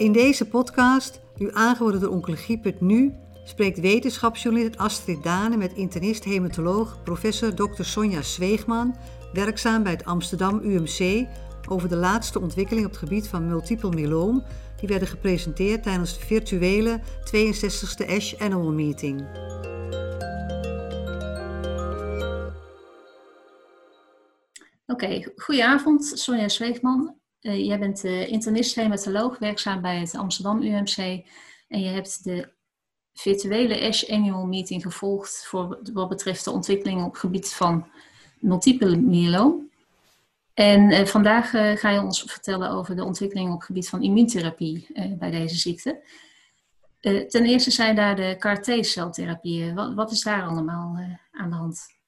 [0.00, 3.14] In deze podcast, u aangeboden door Oncologie.nu,
[3.44, 7.82] spreekt wetenschapsjournalist Astrid Dane met internist-hematoloog professor Dr.
[7.82, 8.96] Sonja Zweegman,
[9.32, 11.26] werkzaam bij het Amsterdam UMC,
[11.68, 14.44] over de laatste ontwikkeling op het gebied van multiple myeloom,
[14.76, 19.20] die werden gepresenteerd tijdens de virtuele 62e ASH Annual Meeting.
[24.86, 27.19] Oké, okay, goedenavond, Sonja Zweegman.
[27.40, 30.96] Uh, jij bent uh, internist-hematoloog, werkzaam bij het Amsterdam UMC.
[31.68, 32.48] En je hebt de
[33.12, 37.86] virtuele ASH Annual Meeting gevolgd voor wat betreft de ontwikkeling op gebied van
[38.38, 39.70] multiple myeloom.
[40.54, 44.86] En uh, vandaag ga je ons vertellen over de ontwikkeling op gebied van immuuntherapie
[45.18, 46.02] bij deze ziekte.
[47.28, 49.74] ten eerste zijn daar de CAR-T-celtherapieën.
[49.74, 50.98] Wat, wat, is daar allemaal
[51.32, 51.99] aan de hand?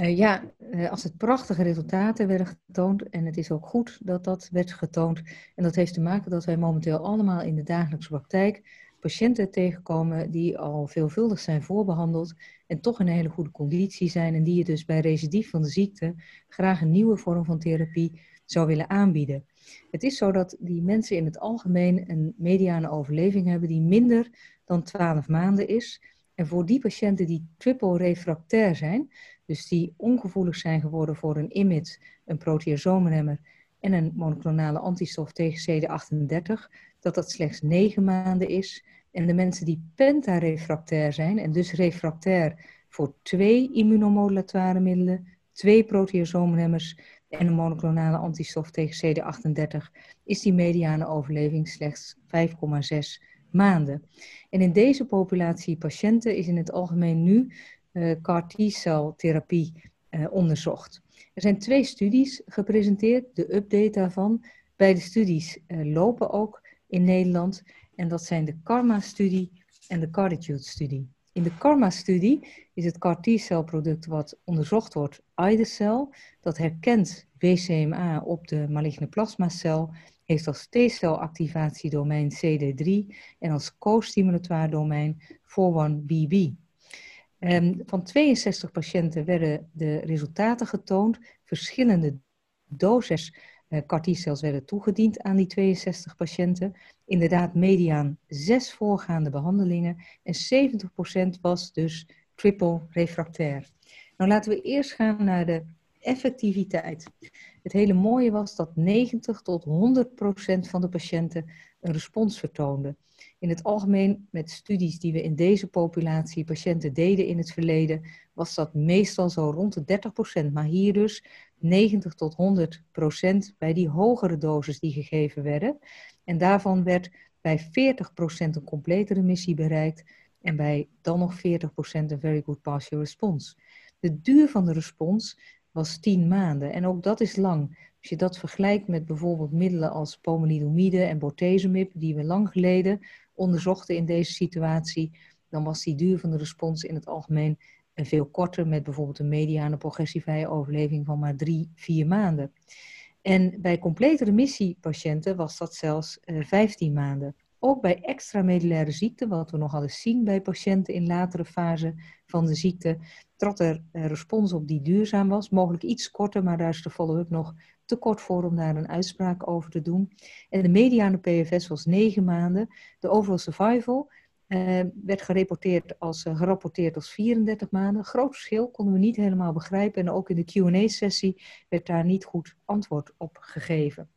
[0.00, 4.24] Uh, ja, uh, als het prachtige resultaten werden getoond, en het is ook goed dat
[4.24, 5.22] dat werd getoond,
[5.54, 8.62] en dat heeft te maken dat wij momenteel allemaal in de dagelijkse praktijk
[9.00, 12.34] patiënten tegenkomen die al veelvuldig zijn voorbehandeld
[12.66, 15.62] en toch in een hele goede conditie zijn en die je dus bij recidief van
[15.62, 16.14] de ziekte
[16.48, 19.44] graag een nieuwe vorm van therapie zou willen aanbieden.
[19.90, 24.30] Het is zo dat die mensen in het algemeen een mediane overleving hebben die minder
[24.64, 26.02] dan 12 maanden is.
[26.34, 29.10] En voor die patiënten die triple refractair zijn,
[29.50, 33.40] dus die ongevoelig zijn geworden voor een IMiD, een proteasoomremmer
[33.80, 36.52] en een monoclonale antistof tegen CD38,
[37.00, 38.84] dat dat slechts 9 maanden is.
[39.10, 46.98] En de mensen die pentarefractair zijn, en dus refractair voor twee immunomodulatoire middelen, twee proteasoomremmers
[47.28, 49.76] en een monoclonale antistof tegen CD38,
[50.24, 54.02] is die mediane overleving slechts 5,6 maanden.
[54.50, 57.52] En in deze populatie patiënten is in het algemeen nu
[58.22, 59.72] CAR T-celtherapie
[60.10, 61.02] uh, onderzocht.
[61.34, 64.44] Er zijn twee studies gepresenteerd, de update daarvan.
[64.76, 67.62] Beide studies uh, lopen ook in Nederland
[67.94, 69.52] en dat zijn de CARMA-studie
[69.88, 71.08] en de CARDITUDE-studie.
[71.32, 78.48] In de CARMA-studie is het CAR T-celproduct wat onderzocht wordt, IDECEL, dat herkent BCMA op
[78.48, 79.90] de maligne plasmacel,
[80.24, 86.52] heeft als T-celactivatiedomein CD3 en als co-stimulatoire domein 4-1BB.
[87.40, 91.18] Um, van 62 patiënten werden de resultaten getoond.
[91.44, 92.16] Verschillende
[92.66, 93.34] doses
[93.68, 96.74] uh, werden toegediend aan die 62 patiënten.
[97.04, 99.96] Inderdaad, mediaan zes voorgaande behandelingen.
[100.22, 100.34] En
[101.36, 103.70] 70% was dus triple refractair.
[104.16, 105.62] Nou laten we eerst gaan naar de
[106.00, 107.10] effectiviteit.
[107.62, 109.68] Het hele mooie was dat 90 tot 100%
[110.68, 112.96] van de patiënten een respons vertoonden.
[113.40, 118.02] In het algemeen, met studies die we in deze populatie patiënten deden in het verleden,
[118.32, 120.00] was dat meestal zo rond de
[120.48, 121.24] 30% Maar hier dus
[121.58, 122.36] 90 tot
[123.52, 125.78] 100% bij die hogere doses die gegeven werden.
[126.24, 127.68] En daarvan werd bij 40%
[128.36, 130.04] een complete remissie bereikt
[130.42, 131.40] en bij dan nog 40%
[131.90, 133.54] een very good partial response.
[133.98, 135.38] De duur van de respons
[135.70, 136.72] was 10 maanden.
[136.72, 137.88] En ook dat is lang.
[138.00, 143.00] Als je dat vergelijkt met bijvoorbeeld middelen als pomalidomide en bortezomib, die we lang geleden
[143.40, 145.10] onderzochten in deze situatie,
[145.48, 147.58] dan was die duur van de respons in het algemeen
[147.94, 152.52] veel korter, met bijvoorbeeld een mediane progressievrije overleving van maar drie, vier maanden.
[153.22, 157.36] En bij complete remissiepatiënten was dat zelfs 15 maanden.
[157.58, 161.94] Ook bij extramedullaire ziekte, wat we nogal eens zien bij patiënten in latere fase
[162.26, 162.98] van de ziekte,
[163.36, 165.50] trad er een respons op die duurzaam was.
[165.50, 167.54] Mogelijk iets korter, maar daar is de follow-up nog
[167.90, 170.12] te kort voor om daar een uitspraak over te doen.
[170.48, 172.68] En de mediane PFS was 9 maanden.
[172.98, 174.10] De overall survival
[174.48, 178.04] uh, werd gerapporteerd als, uh, gerapporteerd als 34 maanden.
[178.04, 180.02] Groot verschil, konden we niet helemaal begrijpen.
[180.02, 184.10] En ook in de Q&A-sessie werd daar niet goed antwoord op gegeven.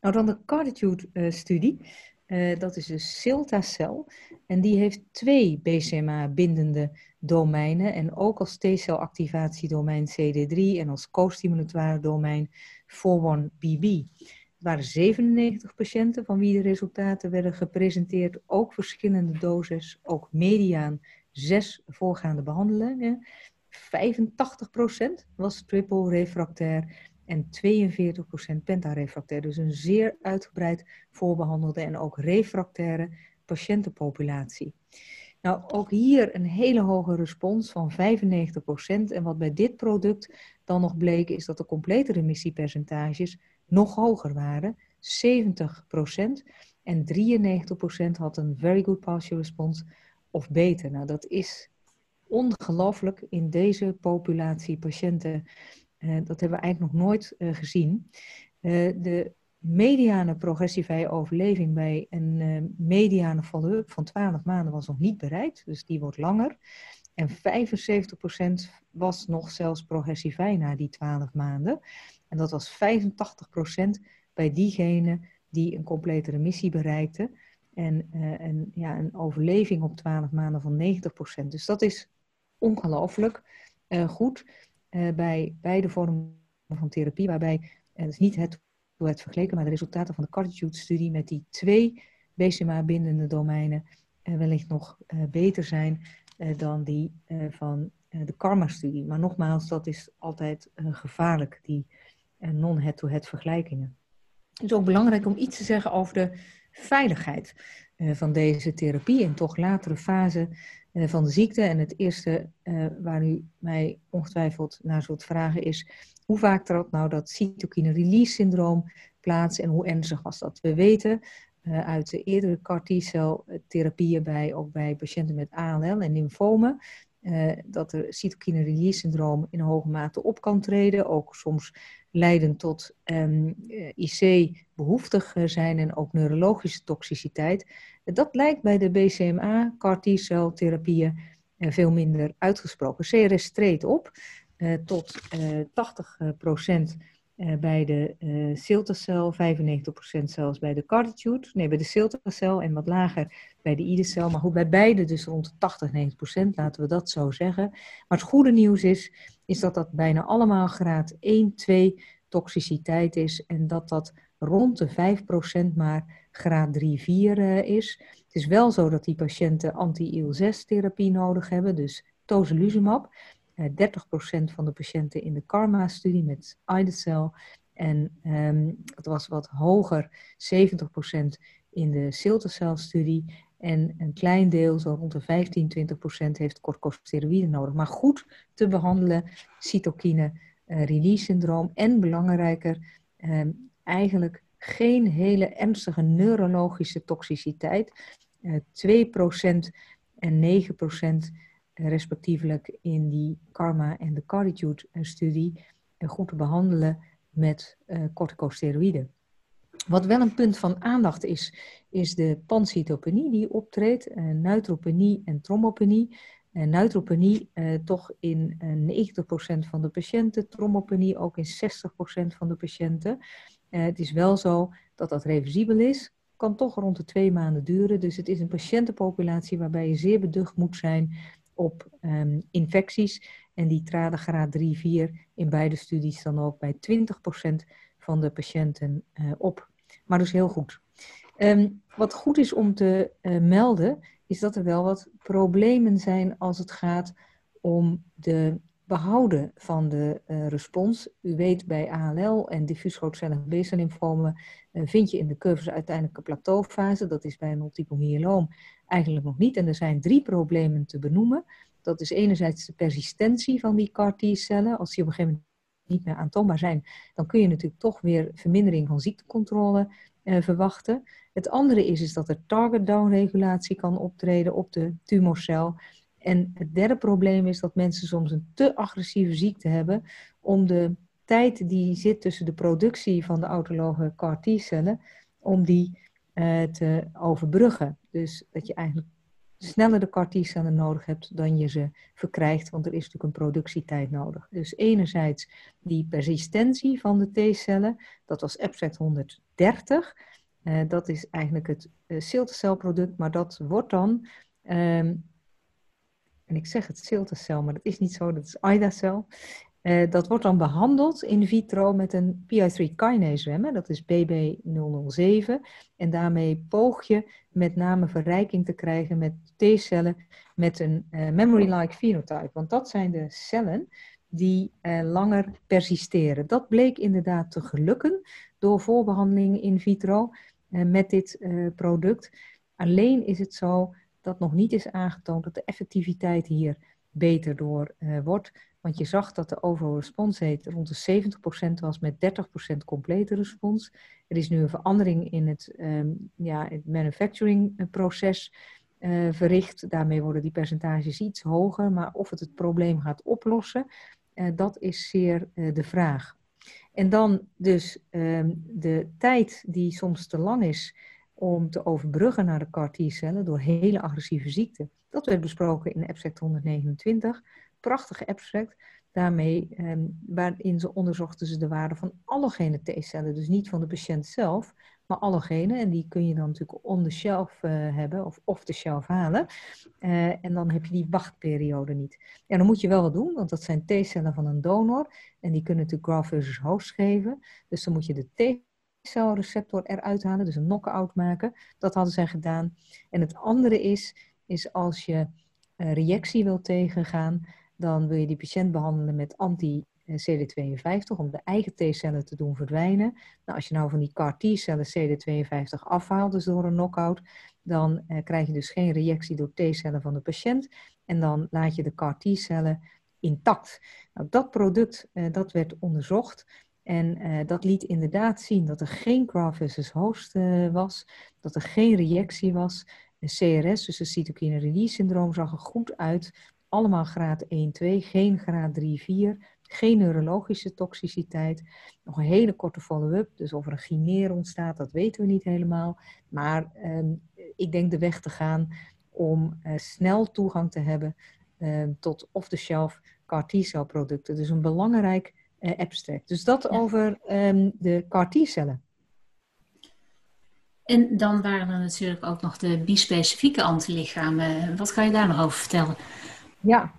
[0.00, 1.78] Nou, dan de Carditude-studie.
[2.28, 4.06] Uh, dat is de CILTA-cel.
[4.46, 7.94] En die heeft twee BCMA-bindende domeinen.
[7.94, 12.50] En ook als T-celactivatiedomein CD3 en als co-stimulatoire domein
[12.86, 13.82] 4-1BB.
[14.58, 18.38] Het waren 97 patiënten van wie de resultaten werden gepresenteerd.
[18.46, 21.00] Ook verschillende doses, ook mediaan
[21.30, 23.26] zes voorgaande behandelingen.
[23.70, 29.40] 85% was triple refractair en 42% pentarefractair.
[29.40, 33.10] Dus een zeer uitgebreid voorbehandelde en ook refractaire
[33.44, 34.72] patiëntenpopulatie.
[35.40, 37.96] Nou, ook hier een hele hoge respons van 95%.
[39.08, 40.34] En wat bij dit product
[40.64, 44.76] dan nog bleek, is dat de complete remissiepercentages nog hoger waren.
[45.00, 46.44] 70%
[46.82, 49.84] en 93% had een very good partial response
[50.30, 50.90] of beter.
[50.90, 51.70] Nou, dat is
[52.28, 55.44] ongelooflijk in deze populatie patiënten.
[55.98, 58.10] Uh, dat hebben we eigenlijk nog nooit uh, gezien.
[58.60, 65.18] Uh, de mediane progressievrije overleving bij een mediane follow-up van 12 maanden was nog niet
[65.18, 66.56] bereikt, dus die wordt langer.
[67.14, 67.32] En 75%
[68.90, 71.80] was nog zelfs progressievrij na die 12 maanden.
[72.28, 72.76] En dat was 85%
[74.34, 77.36] bij diegenen die een complete remissie bereikten.
[77.74, 78.08] En,
[78.38, 81.00] en ja, een overleving op 12 maanden van
[81.44, 81.46] 90%.
[81.46, 82.10] Dus dat is
[82.58, 83.42] ongelooflijk
[84.06, 84.44] goed
[84.90, 86.36] uh, bij beide vormen
[86.68, 88.60] van therapie, waarbij, dat is niet het
[88.96, 92.02] het vergeleken, maar de resultaten van de Cartitude-studie met die twee
[92.34, 93.84] BCMA-bindende domeinen
[94.22, 94.98] wellicht nog
[95.30, 96.02] beter zijn
[96.56, 97.12] dan die
[97.50, 99.04] van de Karma-studie.
[99.04, 101.86] Maar nogmaals, dat is altijd gevaarlijk, die
[102.38, 103.96] non-head-to-head vergelijkingen.
[104.52, 106.38] Het is ook belangrijk om iets te zeggen over de
[106.70, 107.54] veiligheid
[107.98, 110.48] van deze therapie in toch latere fase
[110.92, 111.62] uh, van de ziekte.
[111.62, 115.88] En het eerste uh, waar u mij ongetwijfeld naar zult vragen is
[116.26, 118.84] hoe vaak trad nou dat cytokine release syndroom
[119.20, 120.60] plaats en hoe ernstig was dat?
[120.60, 121.20] We weten
[121.62, 126.78] uit de eerdere CAR T-cel therapieën bij, ook bij patiënten met ALL en lymfomen,
[127.64, 131.72] dat er cytokine release syndroom in hoge mate op kan treden, ook soms
[132.18, 133.52] leiden tot ehm,
[133.94, 137.66] IC-behoeftig eh, zijn en ook neurologische toxiciteit.
[138.04, 141.18] Dat lijkt bij de BCMA, CAR T-celtherapieën,
[141.58, 143.04] uh, veel minder uitgesproken.
[143.04, 144.12] CRS treedt op
[144.84, 145.20] tot
[145.68, 146.96] 80%
[147.60, 149.36] bij de uh, Siltacel, 95%
[150.24, 154.30] zelfs bij de Carditude, nee, bij de Siltacel en wat lager bij de Idecel.
[154.30, 157.68] Maar goed, bij beide dus rond de 80, 90%, laten we dat zo zeggen.
[158.08, 159.12] Maar het goede nieuws is,
[159.44, 164.88] is dat dat bijna allemaal graad 1, 2 toxiciteit is en dat dat rond de
[165.72, 168.00] 5% maar graad 3, 4 uh, is.
[168.00, 173.14] Het is wel zo dat die patiënten anti-IL-6-therapie nodig hebben, dus tozolizumab.
[173.54, 173.90] Uh, eh,
[174.40, 177.34] 30% van de patiënten in de Karma-studie met Idecel
[177.74, 180.08] en um, het was wat hoger,
[180.54, 183.24] 70% in de Siltacel-studie.
[183.58, 187.74] En een klein deel, zo rond de 15, 20 procent, heeft corticosteroïden nodig.
[187.74, 189.24] Maar goed te behandelen,
[189.58, 190.32] cytokine
[190.66, 191.70] uh, release syndroom.
[191.74, 193.40] En belangrijker, uh,
[193.82, 197.92] eigenlijk geen hele ernstige neurologische toxiciteit.
[198.40, 199.70] Uh, eh, 2 procent
[200.18, 201.32] en 9 procent
[201.72, 205.64] eh, respectievelijk in die Karma en de Carditude-studie.
[206.06, 206.98] goed te behandelen
[207.30, 207.76] met
[208.14, 209.12] corticosteroïden.
[209.88, 211.54] Wat wel een punt van aandacht is,
[211.88, 216.16] is de pancytopenie die optreedt, uh, neutropenie en trombopenie.
[216.52, 218.56] Uh, neutropenie uh, toch in
[219.64, 223.18] 90% van de patiënten, trombopenie ook in 60% van de patiënten.
[223.68, 228.00] het is wel zo dat dat reversibel is, kan toch rond de twee maanden duren.
[228.00, 231.16] Dus het is een patiëntenpopulatie waarbij je zeer beducht moet zijn
[231.54, 233.28] op um, infecties.
[233.54, 236.78] En die traden graad 3, 4 in beide studies dan ook bij 20%
[237.98, 239.04] van de patiënten
[239.38, 239.68] op
[240.06, 240.80] maar dus heel goed.
[241.38, 246.38] Um, wat goed is om te uh, melden, is dat er wel wat problemen zijn
[246.38, 247.14] als het gaat
[247.60, 251.08] om de behouden van de uh, respons.
[251.20, 256.16] U weet bij ALL en diffuus grootcellig B-cel uh, vind je in de curves uiteindelijk
[256.16, 257.06] een plateaufase.
[257.06, 258.48] Dat is bij een multiple myeloom
[258.86, 259.56] eigenlijk nog niet.
[259.56, 261.44] En er zijn drie problemen te benoemen.
[261.82, 264.78] Dat is enerzijds de persistentie van die CAR-T-cellen.
[264.78, 265.44] Als die op een gegeven
[265.88, 269.88] niet meer aantoonbaar zijn, dan kun je natuurlijk toch weer vermindering van ziektecontrole
[270.22, 271.02] eh, verwachten.
[271.32, 275.74] Het andere is, is dat er target downregulatie kan optreden op de tumorcel.
[276.18, 280.02] En het derde probleem is dat mensen soms een te agressieve ziekte hebben
[280.40, 285.00] om de tijd die zit tussen de productie van de autologe CAR-T-cellen,
[285.38, 285.98] om die
[286.34, 287.98] uh, te overbruggen.
[288.10, 289.06] Dus dat je eigenlijk
[289.58, 294.10] sneller de CAR-T-cellen nodig hebt dan je ze verkrijgt, want er is natuurlijk een productietijd
[294.10, 294.48] nodig.
[294.50, 295.48] Dus enerzijds
[295.78, 297.96] die persistentie van de T-cellen,
[298.26, 300.16] dat was abstract 130.
[300.62, 304.26] Uh, eh, dat is eigenlijk het uh, celproduct, maar dat wordt dan,
[304.64, 305.24] um,
[306.44, 309.26] en ik zeg het ciltacel, maar dat is niet zo, dat is IDA-cel.
[309.88, 315.52] Uh, dat wordt dan behandeld in vitro met een PI3 kinase remmer, dat is BB007.
[315.96, 320.16] En daarmee poog je met name verrijking te krijgen met T-cellen
[320.54, 322.50] met een uh, memory-like phenotype.
[322.52, 323.88] Want dat zijn de cellen
[324.28, 326.46] die uh, langer persisteren.
[326.46, 328.20] Dat bleek inderdaad te gelukken
[328.58, 330.30] door voorbehandeling in vitro
[330.68, 331.38] met dit
[331.76, 332.30] product.
[332.76, 336.76] Alleen is het zo dat nog niet is aangetoond dat de effectiviteit hier
[337.10, 338.52] beter door wordt.
[338.80, 341.22] Want je zag dat de overall response rond de
[341.68, 342.14] 70% was met
[342.74, 343.92] 30% complete respons.
[344.26, 348.54] Er is nu een verandering in het, um, ja, het manufacturing eh, proces
[349.00, 349.90] uh, verricht.
[349.90, 351.92] Daarmee worden die percentages iets hoger.
[351.92, 353.86] Maar of het het probleem gaat oplossen,
[354.34, 356.36] uh, dat is zeer de vraag.
[356.92, 360.96] En dan dus ehm, de tijd die soms te lang is
[361.34, 364.88] om te overbruggen naar de CAR-T-cellen door hele agressieve ziekte.
[365.08, 367.42] Dat werd besproken in abstract 129.
[367.80, 368.76] Prachtige abstract.
[369.12, 373.34] Daarmee, ehm, waarin ze onderzochten ze de waarde van allogene T-cellen.
[373.34, 374.74] Dus niet van de patiënt zelf,
[375.06, 375.78] maar allogene.
[375.78, 379.06] En die kun je dan natuurlijk on the shelf uh, hebben of off the shelf
[379.06, 379.46] halen.
[380.00, 382.18] Uh, en dan heb je die wachtperiode niet.
[382.46, 385.14] Ja, dan moet je wel wat doen, want dat zijn T-cellen van een donor.
[385.40, 387.38] En die kunnen natuurlijk graft versus host geven.
[387.68, 388.66] Dus dan moet je de T
[389.02, 391.52] celreceptor eruit halen, dus een knock-out maken.
[391.78, 392.74] Dat hadden zij gedaan.
[393.10, 395.26] En het andere is, is als je
[395.76, 397.46] uh, reactie wil tegengaan,
[397.78, 403.12] dan wil je die patiënt behandelen met anti-CD52 om de eigen T-cellen te doen verdwijnen.
[403.44, 407.20] Nou, als je nou van die CAR-T-cellen CD52 afhaalt, dus door een knockout,
[407.62, 410.68] dan uh, krijg je dus geen reactie door T-cellen van de patiënt.
[411.04, 412.80] En dan laat je de CAR-T-cellen
[413.20, 413.80] intact.
[414.14, 416.66] Nou, dat product uh, dat werd onderzocht.
[416.82, 421.06] En uh, dat liet inderdaad zien dat er geen graft versus host uh, was,
[421.40, 422.86] dat er geen reactie was.
[423.18, 426.32] Een CRS, dus een cytokine release syndroom, zag er goed uit.
[426.68, 427.48] Allemaal graad 1-2,
[427.98, 428.84] geen graad 3-4,
[429.62, 431.62] geen neurologische toxiciteit.
[432.04, 435.44] Nog een hele korte follow-up, dus of er een chimeer ontstaat, dat weten we niet
[435.44, 435.98] helemaal.
[436.28, 437.22] Maar um,
[437.56, 438.68] ik denk de weg te gaan
[439.10, 441.16] om uh, snel toegang te hebben
[442.00, 444.36] tot off-the-shelf CAR-T-cell producten.
[444.36, 446.28] Dus een belangrijk uh, abstract.
[446.28, 446.68] Dus dat ja.
[446.68, 448.82] over um, de CAR-T-cellen.
[450.84, 454.76] En dan waren er natuurlijk ook nog de bispecifieke antilichamen.
[454.76, 455.96] Wat kan je daar nog over vertellen?
[456.60, 456.92] Ja,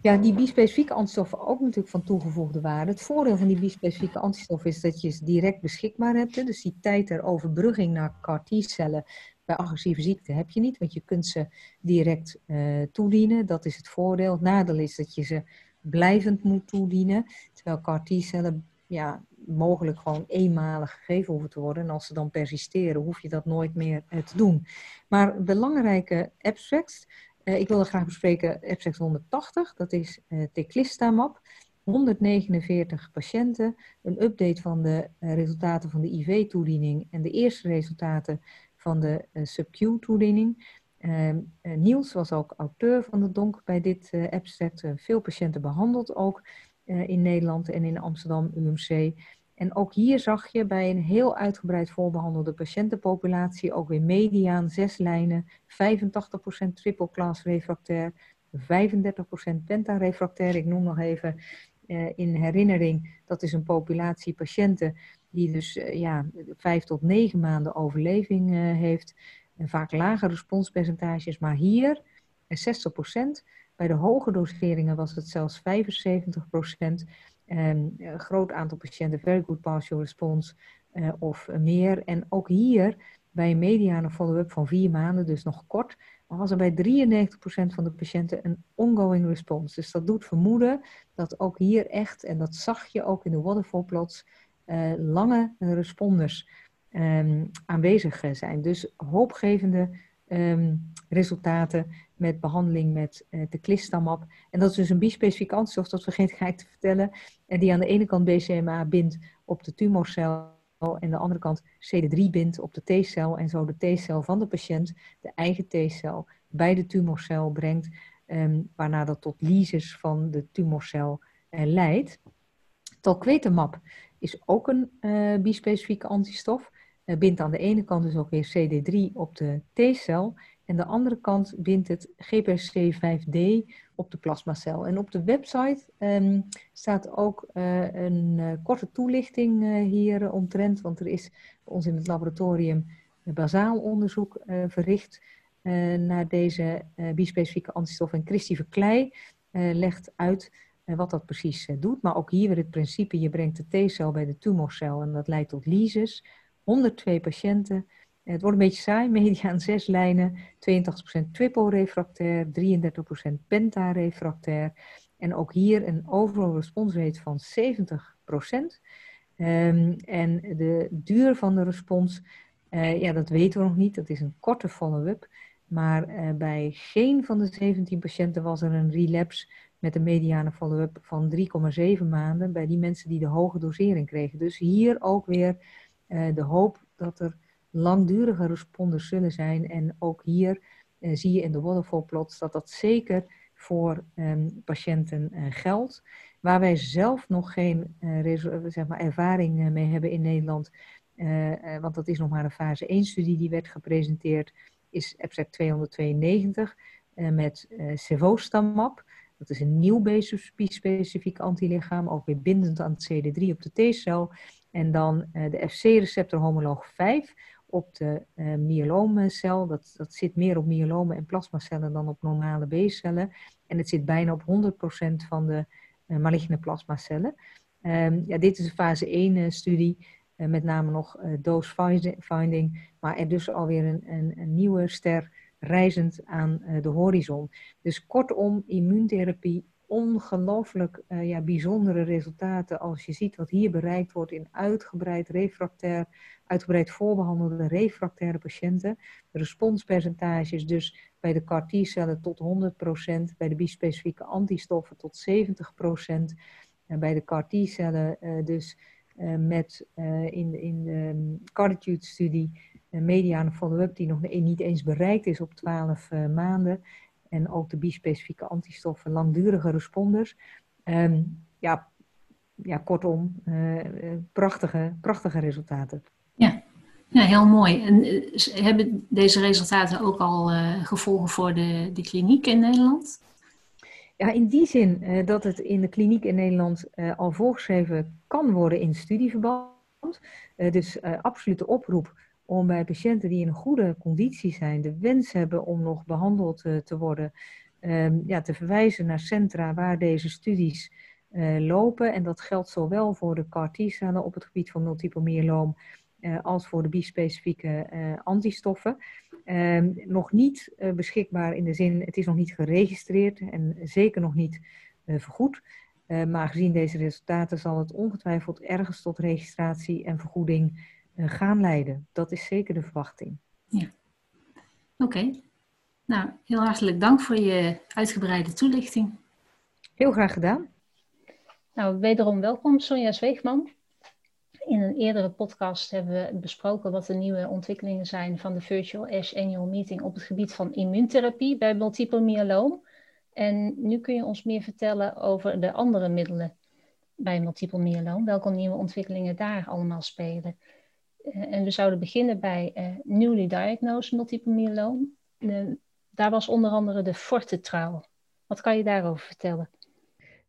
[0.00, 2.90] ja die bispecifieke antistoffen ook natuurlijk van toegevoegde waarde.
[2.90, 6.36] Het voordeel van die bispecifieke antistoffen is dat je ze direct beschikbaar hebt.
[6.36, 6.44] Hè?
[6.44, 9.04] Dus die tijd ter overbrugging naar CAR-T-cellen
[9.44, 11.46] bij agressieve ziekte heb je niet, want je kunt ze
[11.80, 13.46] direct uh, toedienen.
[13.46, 14.32] Dat is het voordeel.
[14.32, 15.42] Het nadeel is dat je ze
[15.80, 17.24] blijvend moet toedienen.
[17.52, 21.82] Terwijl CAR-T-cellen ja, mogelijk gewoon eenmalig gegeven hoeven te worden.
[21.82, 24.66] En als ze dan persisteren, hoef je dat nooit meer uh, te doen.
[25.08, 27.06] Maar belangrijke abstracts.
[27.44, 29.74] Uh, ik wilde graag bespreken abstract 180.
[29.74, 31.40] Dat is uh, teclistamab.
[31.82, 33.76] 149 patiënten.
[34.02, 37.06] Een update van de resultaten van de IV-toediening.
[37.10, 38.40] En de eerste resultaten
[38.76, 40.80] van de sub-Q-toediening.
[40.98, 41.30] Uh,
[41.62, 44.84] Niels was ook auteur van de donk bij dit abstract.
[44.96, 46.42] Veel patiënten behandeld ook
[46.84, 49.14] in Nederland en in Amsterdam UMC.
[49.54, 54.98] En ook hier zag je bij een heel uitgebreid voorbehandelde patiëntenpopulatie ook weer mediaan zes
[54.98, 58.12] lijnen, 85% triple class refractair,
[58.56, 58.58] 35%
[59.64, 60.54] pentarefractair.
[60.54, 61.36] Ik noem nog even
[62.14, 64.96] in herinnering, dat is een populatie patiënten
[65.30, 69.14] die dus ja, vijf tot negen maanden overleving heeft
[69.56, 72.04] en vaak lage responspercentages, maar hier 60%.
[73.76, 75.62] Bij de hoge doseringen was het zelfs 75%.
[77.46, 80.54] En een groot aantal patiënten very good partial response
[80.94, 82.04] uh, of meer.
[82.04, 82.96] En ook hier
[83.30, 85.96] bij een mediane follow-up van vier maanden, dus nog kort,
[86.26, 89.74] was er bij 93% van de patiënten een ongoing response.
[89.74, 90.80] Dus dat doet vermoeden
[91.14, 94.26] dat ook hier echt, en dat zag je ook in de waterfall plots,
[94.66, 96.48] uh, lange responders
[96.90, 98.62] um, aanwezig zijn.
[98.62, 99.90] Dus hoopgevende
[100.28, 101.86] um, resultaten
[102.16, 104.26] met behandeling met uh, de klistamab.
[104.50, 107.10] En dat is dus een bispecifiek antistof, dat vergeet ik te vertellen,
[107.46, 111.62] en die aan de ene kant BCMA bindt op de tumorcel en de andere kant
[111.62, 116.28] CD3 bindt op de T-cel en zo de T-cel van de patiënt, de eigen T-cel,
[116.48, 117.88] bij de tumorcel brengt,
[118.26, 122.20] um, waarna dat tot lysis van de tumorcel uh, leidt.
[123.00, 123.80] Talquetamab
[124.18, 126.70] is ook een uh, bispecifieke antistof
[127.18, 130.34] bindt aan de ene kant dus ook weer CD3 op de T-cel.
[130.64, 133.38] En de andere kant bindt het GPC5D
[133.94, 134.86] op de plasmacel.
[134.86, 140.80] En op de website um, staat ook uh, een uh, korte toelichting uh, hier omtrent.
[140.80, 141.30] Want er is
[141.64, 142.86] ons in het laboratorium
[143.22, 145.20] bazaal onderzoek verricht
[145.98, 148.12] naar deze bispecifieke antistof.
[148.12, 149.14] En Christy Verklei
[149.50, 150.52] legt uit
[150.84, 152.02] wat dat precies doet.
[152.02, 155.28] Maar ook hier weer het principe, je brengt de T-cel bij de tumorcel en dat
[155.28, 156.24] leidt tot lysis.
[156.62, 157.86] 102 patiënten.
[158.24, 162.50] Het wordt een beetje saai, mediaan 6 lijnen, 82% triple refractair, 33%
[163.46, 164.72] penta-refractair.
[165.16, 168.80] En ook hier een overall response rate van 70%.
[169.36, 172.22] Um, en de duur van de respons,
[172.70, 173.94] uh, ja, dat weten we nog niet.
[173.94, 175.28] Dat is een korte follow-up.
[175.64, 180.52] Maar uh, bij geen van de 17 patiënten was er een relapse met een mediane
[180.52, 181.34] follow-up van
[181.98, 184.38] 3,7 maanden bij die mensen die de hoge dosering kregen.
[184.38, 185.56] Dus hier ook weer
[186.08, 187.36] uh, de hoop dat er
[187.74, 189.68] langdurige responders zullen zijn.
[189.68, 190.60] En ook hier
[191.00, 196.02] uh, zie je in de waterfall plots dat dat zeker voor um, patiënten uh, geldt.
[196.40, 197.96] Waar wij zelf nog geen
[198.66, 200.70] zeg maar, ervaring mee hebben in Nederland,
[201.80, 204.52] want dat is nog maar een fase 1 studie die werd gepresenteerd,
[204.90, 206.76] is abstract 292
[207.14, 209.04] met cevostamab.
[209.38, 210.20] Dat is een nieuw
[210.54, 214.32] specifiek antilichaam, ook weer bindend aan het CD3 op de T-cel.
[214.70, 217.34] En dan de FC-receptor homoloog 5
[217.74, 218.22] op de
[218.58, 219.66] uh.
[219.66, 223.32] Dat, dat zit meer op myelomen en plasmacellen dan op normale B-cellen.
[223.66, 225.66] En het zit bijna op 100% van de
[226.06, 227.34] uh, maligne plasmacellen.
[227.82, 229.96] Um, ja, dit is een fase 1 studie,
[230.36, 231.74] uh, met name nog dose
[232.20, 237.50] finding, maar er dus alweer een, een, een nieuwe ster reizend aan de horizon.
[237.80, 244.32] Dus kortom, immuuntherapie ongelooflijk uh, ja, bijzondere resultaten als je ziet wat hier bereikt wordt
[244.32, 246.06] in uitgebreid refractair,
[246.46, 248.98] uitgebreid voorbehandelde refractaire patiënten.
[249.30, 252.40] De responspercentages dus bij de CAR T-cellen tot
[253.32, 256.14] 100%, bij de bispecifieke antistoffen tot 70%,
[256.86, 258.78] en bij de CAR T-cellen uh, dus
[259.16, 259.86] uh, met
[260.30, 262.50] in, in de Carditude-studie
[262.90, 266.82] een mediane follow-up die nog niet eens bereikt is op 12 maanden
[267.34, 270.36] en ook de bispecifieke antistoffen langdurige responders.
[270.84, 271.88] Um, ja,
[272.54, 273.80] ja, kortom, uh,
[274.32, 276.04] prachtige, prachtige resultaten.
[276.34, 276.62] Ja.
[277.08, 277.84] ja, heel mooi.
[277.84, 283.22] En uh, hebben deze resultaten ook al uh, gevolgen voor de, de kliniek in Nederland?
[284.16, 286.84] Ja, in die zin dat het in de kliniek in Nederland
[287.16, 290.20] al voorgeschreven kan worden in studieverband.
[290.70, 292.14] dus absolute oproep
[292.46, 296.64] om bij patiënten die in een goede conditie zijn, de wens hebben om nog behandeld
[296.64, 297.32] uh, te worden,
[297.80, 300.92] um, ja, te verwijzen naar centra waar deze studies
[301.32, 302.12] uh, lopen.
[302.12, 305.76] En dat geldt zowel voor de CAR-T-cellen op het gebied van multiple myeloom
[306.20, 307.86] uh, als voor de bispecifieke
[308.24, 308.96] antistoffen.
[309.44, 314.34] Um, nog niet beschikbaar in de zin, het is nog niet geregistreerd en zeker nog
[314.34, 314.60] niet
[315.06, 315.62] vergoed.
[316.06, 322.08] maar gezien deze resultaten zal het ongetwijfeld ergens tot registratie en vergoeding eh, gaan leiden.
[322.12, 323.36] Dat is zeker de verwachting.
[323.66, 323.90] Ja,
[324.96, 325.30] oké.
[326.04, 329.14] Nou, heel hartelijk dank voor je uitgebreide toelichting.
[329.94, 330.68] Heel graag gedaan.
[331.74, 333.70] Nou, wederom welkom Sonja Zweegman.
[334.66, 339.06] In een eerdere podcast hebben we besproken wat de nieuwe ontwikkelingen zijn van de Virtual
[339.06, 342.86] ASH Annual Meeting op het gebied van immuuntherapie bij multiple myeloom.
[343.32, 346.56] En nu kun je ons meer vertellen over de andere middelen
[347.16, 350.58] bij multiple myeloom, welke nieuwe ontwikkelingen daar allemaal spelen.
[351.24, 355.16] Eh, en we zouden beginnen bij uh, newly diagnosed multiple myeloom.
[356.10, 358.04] daar was onder andere de Forte trial.
[358.46, 359.70] Wat kan je daarover vertellen?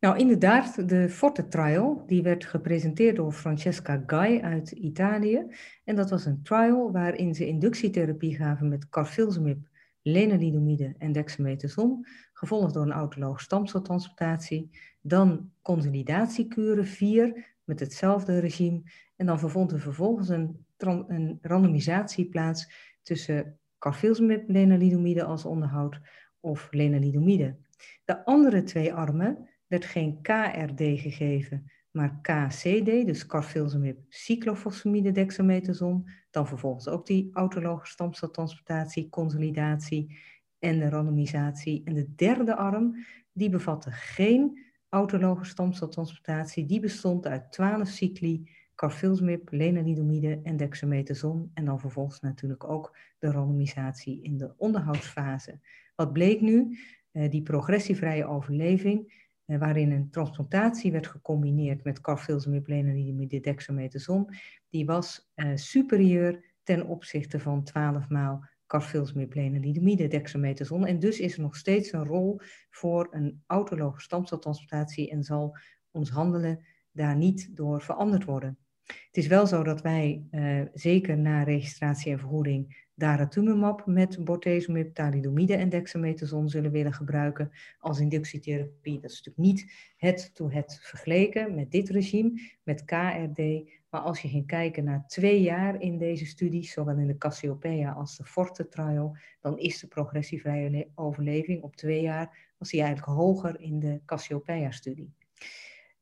[0.00, 5.46] Nou, inderdaad, de Forte trial, die werd gepresenteerd door Francesca Gai uit Italië.
[5.84, 9.68] En dat was een trial waarin ze inductietherapie gaven met carfilzomib,
[10.02, 14.70] lenalidomide en dexamethason, gevolgd door een autoloog stamceltransplantatie.
[15.00, 18.82] Dan consolidatiekuren, vier, met hetzelfde regime.
[19.16, 26.00] En dan vond er vervolgens een een randomisatie plaats tussen carfilzomib lenalidomide als onderhoud
[26.40, 27.56] of lenalidomide.
[28.04, 36.46] De andere twee armen werd geen KRD gegeven, maar KCD, dus carfilzomib cyclophosphamide dexamethason, dan
[36.46, 40.18] vervolgens ook die autologe stamceltransplantatie, consolidatie
[40.58, 41.82] en de randomisatie.
[41.84, 49.50] En de derde arm, die bevatte geen autologe stamceltransplantatie, die bestond uit 12 cycli carfilzomib,
[49.50, 51.50] lenalidomide en dexamethason.
[51.54, 55.60] En dan vervolgens natuurlijk ook de randomisatie in de onderhoudsfase.
[55.94, 56.78] Wat bleek nu?
[57.12, 64.28] Uh, die progressievrije overleving, uh, waarin een transplantatie werd gecombineerd met carfilzomib, lenalidomide, dexamethason,
[64.68, 70.86] die was uh, superieur ten opzichte van 12 maal carfilzomib, lenalidomide, dexamethason.
[70.86, 75.56] En dus is er nog steeds een rol voor een autologe stamceltransplantatie en zal
[75.90, 78.58] ons handelen daar niet door veranderd worden.
[78.86, 84.94] Het is wel zo dat wij uh, zeker na registratie en vergoeding daratumumab met bortezomib,
[84.94, 89.00] thalidomide en dexamethason zullen willen gebruiken als inductietherapie.
[89.00, 93.70] Dat is natuurlijk niet het to het vergeleken met dit regime, met KRD.
[93.90, 97.92] Maar als je ging kijken naar twee jaar in deze studies, zowel in de Cassiopeia
[97.92, 103.12] als de Forte trial, dan is de progressievrije overleving op twee jaar was die eigenlijk
[103.12, 105.14] hoger in de Cassiopeia-studie.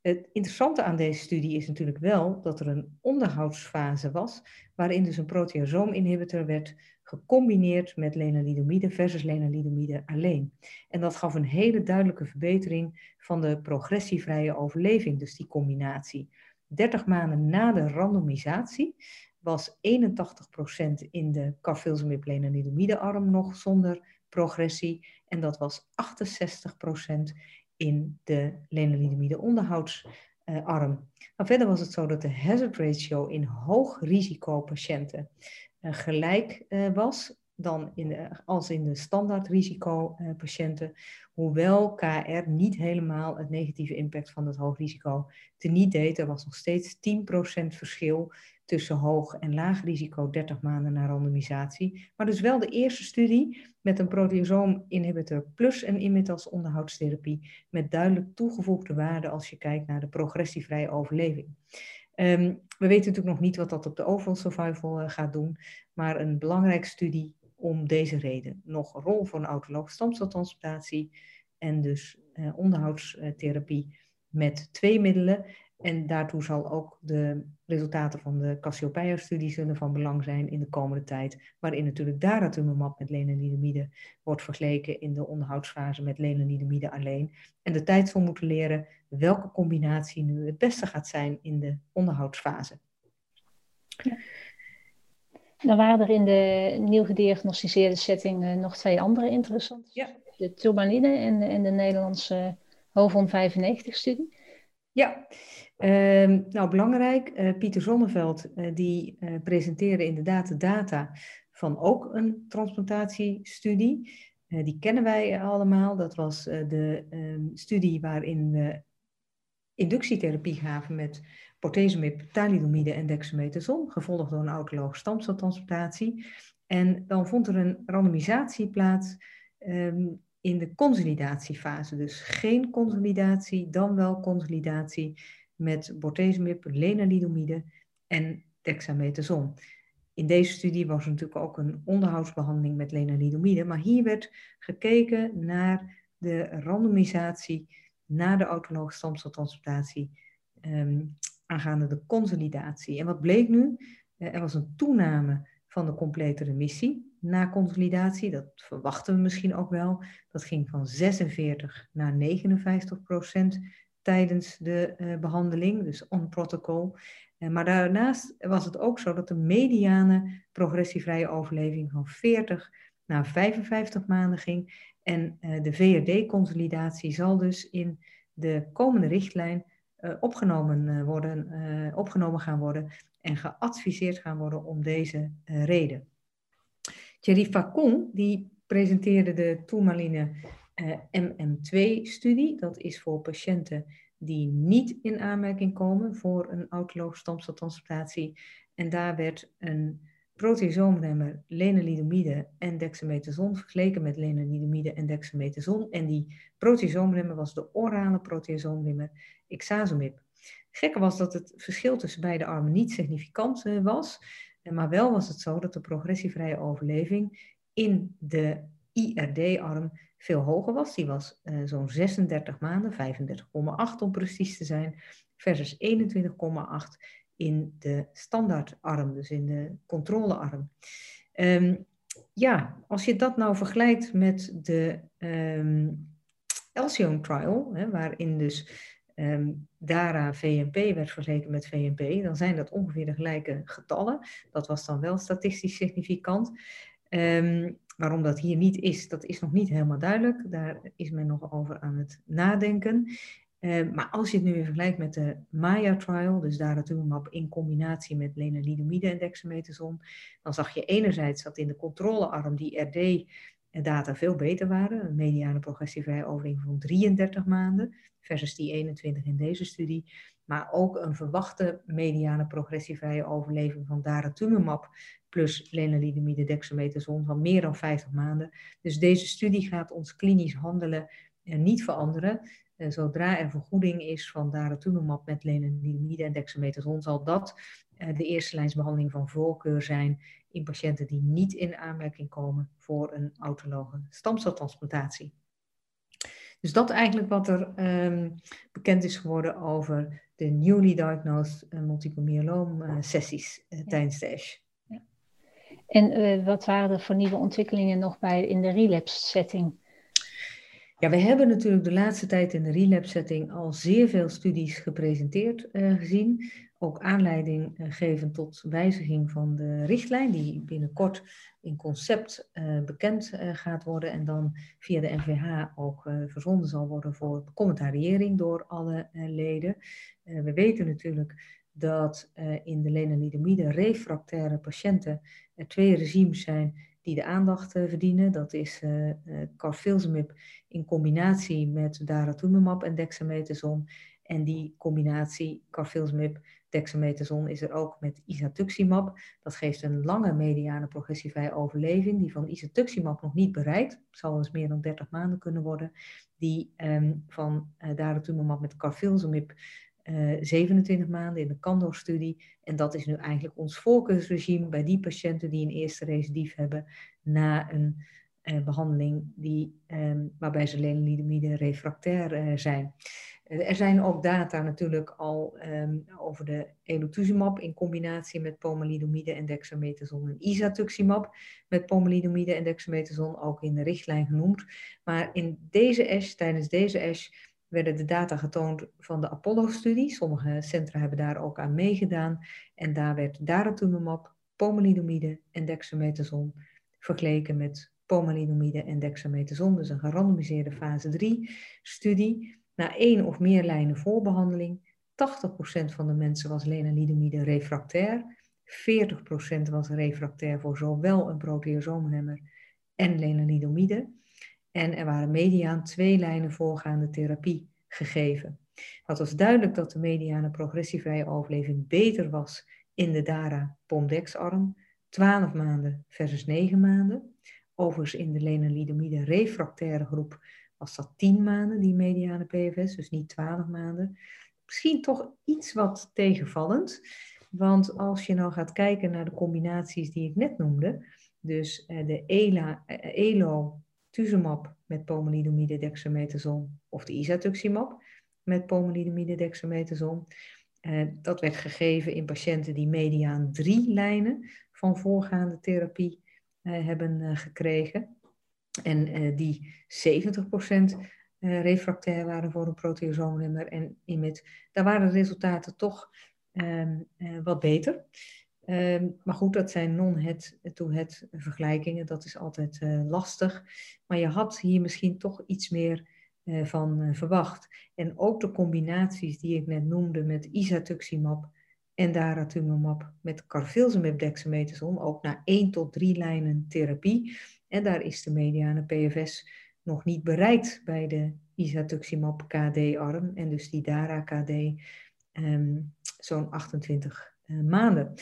[0.04, 4.42] Het interessante aan deze studie is natuurlijk wel dat er een onderhoudsfase was,
[4.74, 10.52] waarin dus een proteasoominhibitor werd gecombineerd met lenalidomide versus lenalidomide alleen.
[10.88, 16.28] En dat gaf een hele duidelijke verbetering van de progressievrije overleving, dus die combinatie.
[16.66, 18.94] 30 maanden na de randomisatie
[19.38, 19.72] was 81%
[21.10, 25.84] in de carfilzomib lenalidomide arm nog zonder progressie en dat was 68%
[27.76, 31.08] in de lenalidomide onderhoudsarm.
[31.36, 35.28] Verder was het zo dat de hazard ratio in hoog risico patiënten
[35.80, 40.92] gelijk was dan in de, als in de standaard risicopatiënten,
[41.32, 46.18] hoewel KR niet helemaal het negatieve impact van het hoog risico teniet deed.
[46.18, 46.98] Er was nog steeds 10%
[47.66, 48.32] verschil
[48.64, 52.12] tussen hoog en laag risico 30 maanden na randomisatie.
[52.16, 58.34] Maar dus wel de eerste studie met een proteasoom-inhibitor plus een imitas onderhoudstherapie met duidelijk
[58.34, 61.46] toegevoegde waarde als je kijkt naar de progressievrije overleving.
[62.16, 65.56] Um, we weten natuurlijk nog niet wat dat op de overall survival uh, gaat doen,
[65.92, 68.62] maar een belangrijke studie om deze reden.
[68.64, 71.10] Nog rol voor een autologe stamceltransplantatie
[71.58, 73.98] en dus uh, onderhoudstherapie
[74.28, 75.44] met twee middelen.
[75.80, 80.68] En daartoe zal ook de resultaten van de Cassiopeia-studie zullen van belang zijn in de
[80.68, 83.88] komende tijd, waarin natuurlijk daratumumab met lenalidomide
[84.22, 87.32] wordt vergeleken in de onderhoudsfase met lenalidomide alleen.
[87.62, 91.76] En de tijd zal moeten leren welke combinatie nu het beste gaat zijn in de
[91.92, 92.78] onderhoudsfase.
[93.88, 94.16] Ja.
[95.58, 99.90] Dan waren er in de nieuw gediagnosticeerde setting uh, nog twee andere interessante.
[99.92, 100.16] Ja.
[100.36, 102.56] De turbaline en, en de Nederlandse
[102.92, 104.33] HOVON 95-studie.
[104.94, 105.26] Ja,
[105.78, 107.32] uh, nou belangrijk.
[107.38, 111.10] Uh, Pieter Zonneveld uh, die presenteerde inderdaad de data
[111.50, 114.12] van ook een transplantatiestudie.
[114.46, 115.96] die kennen wij allemaal.
[115.96, 118.82] Dat was de um, studie waarin we
[119.74, 121.22] inductietherapie gaven met
[121.58, 126.26] bortezomib, thalidomide en dexamethason, gevolgd door een autologe stamceltransplantatie.
[126.66, 129.16] En dan vond er een randomisatie plaats
[129.58, 131.96] um, in de consolidatiefase.
[131.96, 135.22] Dus geen consolidatie, dan wel consolidatie
[135.54, 137.64] met bortezomib, lenalidomide
[138.06, 139.54] en dexamethason.
[140.14, 145.44] In deze studie was er natuurlijk ook een onderhoudsbehandeling met lenalidomide, maar hier werd gekeken
[145.44, 147.68] naar de randomisatie
[148.04, 150.10] na de autologe stamceltransplantatie
[150.60, 152.98] um, aangaande de consolidatie.
[152.98, 153.76] En wat bleek nu?
[154.16, 158.30] Eh, er was een toename van de complete remissie na consolidatie.
[158.30, 160.04] Dat verwachten we misschien ook wel.
[160.30, 163.60] Dat ging van 46 naar 59 procent
[164.02, 166.96] tijdens de uh, behandeling, dus on protocol.
[167.38, 172.70] Uh, maar daarnaast was het ook zo dat de mediane progressievrije overleving van 40
[173.04, 174.92] naar 55 maanden ging.
[175.02, 177.98] En uh, de VRD-consolidatie zal dus in
[178.32, 179.64] de komende richtlijn
[180.20, 186.08] opgenomen, worden, opgenomen gaan worden en geadviseerd gaan worden om deze reden.
[187.24, 190.30] Thierry Facon die presenteerde de tourmaline
[191.10, 192.56] MM2-studie.
[192.56, 193.84] Dat is voor patiënten
[194.18, 198.38] die niet in aanmerking komen voor een autologe stamceltransplantatie.
[198.74, 200.00] En daar werd een
[200.34, 205.90] proteasoomremmer lenalidomide en dexamethason vergeleken met lenalidomide en dexamethason.
[205.90, 209.10] En die proteasoomremmer was de orale proteasoomremmer
[209.46, 210.22] ixazomib.
[210.70, 214.20] Gekke was dat het verschil tussen beide armen niet significant uh, was,
[214.70, 218.60] maar wel was het zo dat de progressievrije overleving in de
[218.92, 220.94] IRD-arm veel hoger was.
[220.94, 225.02] Die was uh, zo'n 36 maanden, 35,8 om precies te zijn,
[225.36, 226.18] versus 21,8
[227.36, 230.70] in de standaardarm, dus in de controlearm.
[231.34, 231.86] Um,
[232.32, 236.12] ja, als je dat nou vergelijkt met de um,
[236.72, 238.68] Elsion trial, hè, waarin dus
[239.14, 244.18] um, DARA VNP werd vergeleken met VNP, dan zijn dat ongeveer de gelijke getallen.
[244.50, 246.52] Dat was dan wel statistisch significant.
[247.96, 250.50] Waarom dat hier niet is, dat is nog niet helemaal duidelijk.
[250.50, 253.08] Daar is men nog over aan het nadenken.
[253.60, 258.16] Uh, maar als je het nu weer vergelijkt met de Maya-trial, dus daratumumab in combinatie
[258.16, 260.00] met lenalidomide en dexamethason,
[260.42, 262.78] dan zag je enerzijds dat in de controlearm die
[263.74, 269.36] RD-data veel beter waren, een mediane progressievrije overleving van 33 maanden, versus die 21 in
[269.36, 270.12] deze studie,
[270.44, 274.88] maar ook een verwachte mediane progressievrije overleving van daratumumab
[275.28, 278.50] plus lenalidomide dexamethason van meer dan 50 maanden.
[278.80, 281.08] Dus deze studie gaat ons klinisch handelen
[281.42, 282.40] niet veranderen.
[282.76, 287.54] Uh, zodra er vergoeding is van daratumumab met lenalidomide en dexamethason, zal dat
[287.98, 293.12] uh, de eerste lijnsbehandeling van voorkeur zijn in patiënten die niet in aanmerking komen voor
[293.12, 295.32] een autologe stamceltransplantatie.
[296.60, 297.72] Dus dat eigenlijk wat er
[298.04, 298.34] um,
[298.72, 303.84] bekend is geworden over de newly diagnosed uh, multiple myeloma sessies ja.
[303.84, 304.58] tijdens de ASH.
[304.86, 305.02] Ja.
[305.86, 309.82] En wat waren er voor nieuwe ontwikkelingen nog bij in de relapse setting?
[310.98, 314.78] Ja, we hebben natuurlijk de laatste tijd in de relapse setting al zeer veel studies
[314.78, 316.50] gepresenteerd uh, gezien.
[316.78, 321.22] ook aanleiding geven tot wijziging van de richtlijn, die binnenkort
[321.60, 322.50] in concept
[322.84, 328.64] bekend gaat worden en dan via de NVH ook verzonden zal worden voor commentariëring door
[328.66, 329.76] alle leden.
[330.22, 332.30] we weten natuurlijk dat
[332.64, 335.20] in de lenalidomide refractaire patiënten
[335.54, 338.32] er twee regimes zijn die de aandacht uh, verdienen.
[338.32, 339.12] Dat is uh,
[339.56, 340.32] carfilzomib
[340.68, 343.88] in combinatie met daratumumab en dexamethason.
[344.22, 349.18] En die combinatie carfilzomib dexamethason is er ook met isatuximab.
[349.42, 354.00] Dat geeft een lange mediane progressievrije overleving, die van isatuximab nog niet bereikt.
[354.10, 355.92] Zal dus meer dan 30 maanden kunnen worden.
[356.36, 359.54] Die um, van uh, daratumumab met carfilzomib
[360.04, 362.44] 27 eh, maanden in de Candor-studie.
[362.64, 366.84] En dat is nu eigenlijk ons voorkeursregime bij die patiënten die een eerste recidief hebben
[367.22, 367.96] na een
[368.44, 372.94] uh, behandeling die, um, waarbij ze lenalidomide refractair uh, zijn.
[373.44, 379.46] er zijn ook data natuurlijk al um, over de elotuzumab in combinatie met pomalidomide en
[379.46, 381.34] dexamethason en isatuximab
[381.68, 384.64] met pomalidomide en dexamethason ook in de richtlijn genoemd.
[385.04, 387.30] Maar in deze ASH, tijdens deze ASH,
[387.74, 390.10] werden de data getoond van de Apollo-studie.
[390.10, 392.38] Sommige centra hebben daar ook aan meegedaan.
[392.74, 396.54] En daar werd daratumumab, pomalidomide en dexamethason
[396.98, 399.76] vergeleken met pomalidomide en dexamethason.
[399.76, 402.62] Dus een gerandomiseerde fase 3-studie.
[402.74, 408.42] Na één of meer lijnen voorbehandeling, 80% van de mensen was lenalidomide refractair.
[408.64, 412.40] 40% was refractair voor zowel een proteasoomhemmer
[412.94, 414.12] en lenalidomide.
[414.76, 418.58] En er waren mediaan twee lijnen voorgaande therapie gegeven.
[419.04, 424.76] Het was duidelijk dat de mediane progressievrije overleving beter was in de DARA-Pomdex-arm,
[425.08, 427.34] 12 maanden versus 9 maanden.
[427.74, 430.38] Overigens in de lenalidomide refractaire groep
[430.76, 434.18] was dat 10 maanden, die mediane PFS, dus niet 12 maanden.
[434.64, 437.00] Misschien toch iets wat tegenvallend,
[437.50, 441.04] want als je nou gaat kijken naar de combinaties die ik net noemde,
[441.40, 443.82] dus eh, de ELA, eh, ELO
[444.14, 448.02] tuzumab met pomalidomide dexamethason of de isatuximab
[448.42, 450.26] met pomalidomide dexamethason.
[450.82, 456.22] Uh, dat werd gegeven in patiënten die mediaan drie lijnen van voorgaande therapie
[456.62, 458.16] uh, hebben uh, gekregen.
[458.82, 460.96] En die 70%
[461.38, 464.44] refractair waren voor een proteasoomremmer en IMID.
[464.72, 466.10] Daar waren de resultaten toch
[466.52, 466.98] ehm,
[467.42, 468.04] wat beter.
[468.66, 472.06] Ehm, maar goed, dat zijn non-head-to-head vergelijkingen.
[472.06, 473.64] Dat is altijd uh, lastig.
[474.06, 476.08] Maar je had hier misschien toch iets meer
[476.44, 477.68] uh, van uh, verwacht.
[477.94, 481.48] En ook de combinaties die ik net noemde met isatuximab
[481.94, 487.36] en daratumumab met carfilzomib dexamethason, ook na 1 tot 3 lijnen therapie.
[487.68, 489.48] En daar is de mediane PFS
[489.82, 494.50] nog niet bereikt bij de isatuximab KD-arm en dus die dara-KD
[495.32, 495.80] ehm,
[496.18, 498.14] zo'n 28 maanden.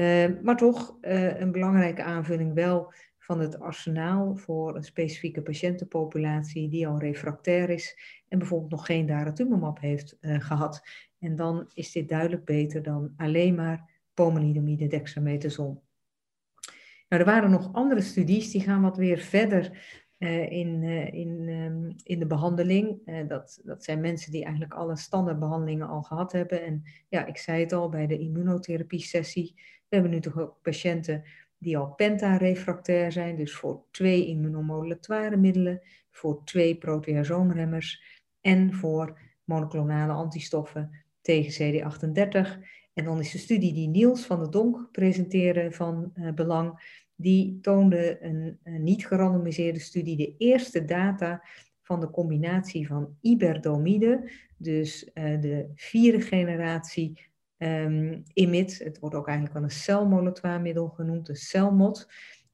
[0.00, 6.68] Uh, maar toch uh, een belangrijke aanvulling wel van het arsenaal voor een specifieke patiëntenpopulatie
[6.68, 10.82] die al refractair is en bijvoorbeeld nog geen daratumumab heeft uh, gehad.
[11.18, 15.80] En dan is dit duidelijk beter dan alleen maar pomalidomide dexamethason.
[17.08, 19.78] Nou, er waren nog andere studies die gaan wat weer verder
[20.18, 20.82] uh, in,
[21.12, 22.98] in, um, in de behandeling.
[23.28, 26.64] Dat, dat zijn mensen die eigenlijk alle standaardbehandelingen al gehad hebben.
[26.64, 29.54] En ja, ik zei het al bij de immunotherapie sessie.
[29.90, 31.24] We hebben nu toch ook patiënten
[31.58, 38.02] die al penta-refractair zijn, dus voor twee immunomodulatoire middelen, voor twee proteasoomremmers
[38.40, 42.58] en voor monoclonale antistoffen tegen CD38.
[42.94, 46.98] En dan is de studie die Niels van der Donk presenteerde van uh, belang.
[47.14, 51.44] Die toonde een, een niet gerandomiseerde studie, de eerste data
[51.82, 57.29] van de combinatie van iberdomide, dus uh, de vierde generatie
[57.62, 58.78] um, IMID.
[58.78, 62.08] Het wordt ook eigenlijk wel een celmolatoirmiddel genoemd, een celmot.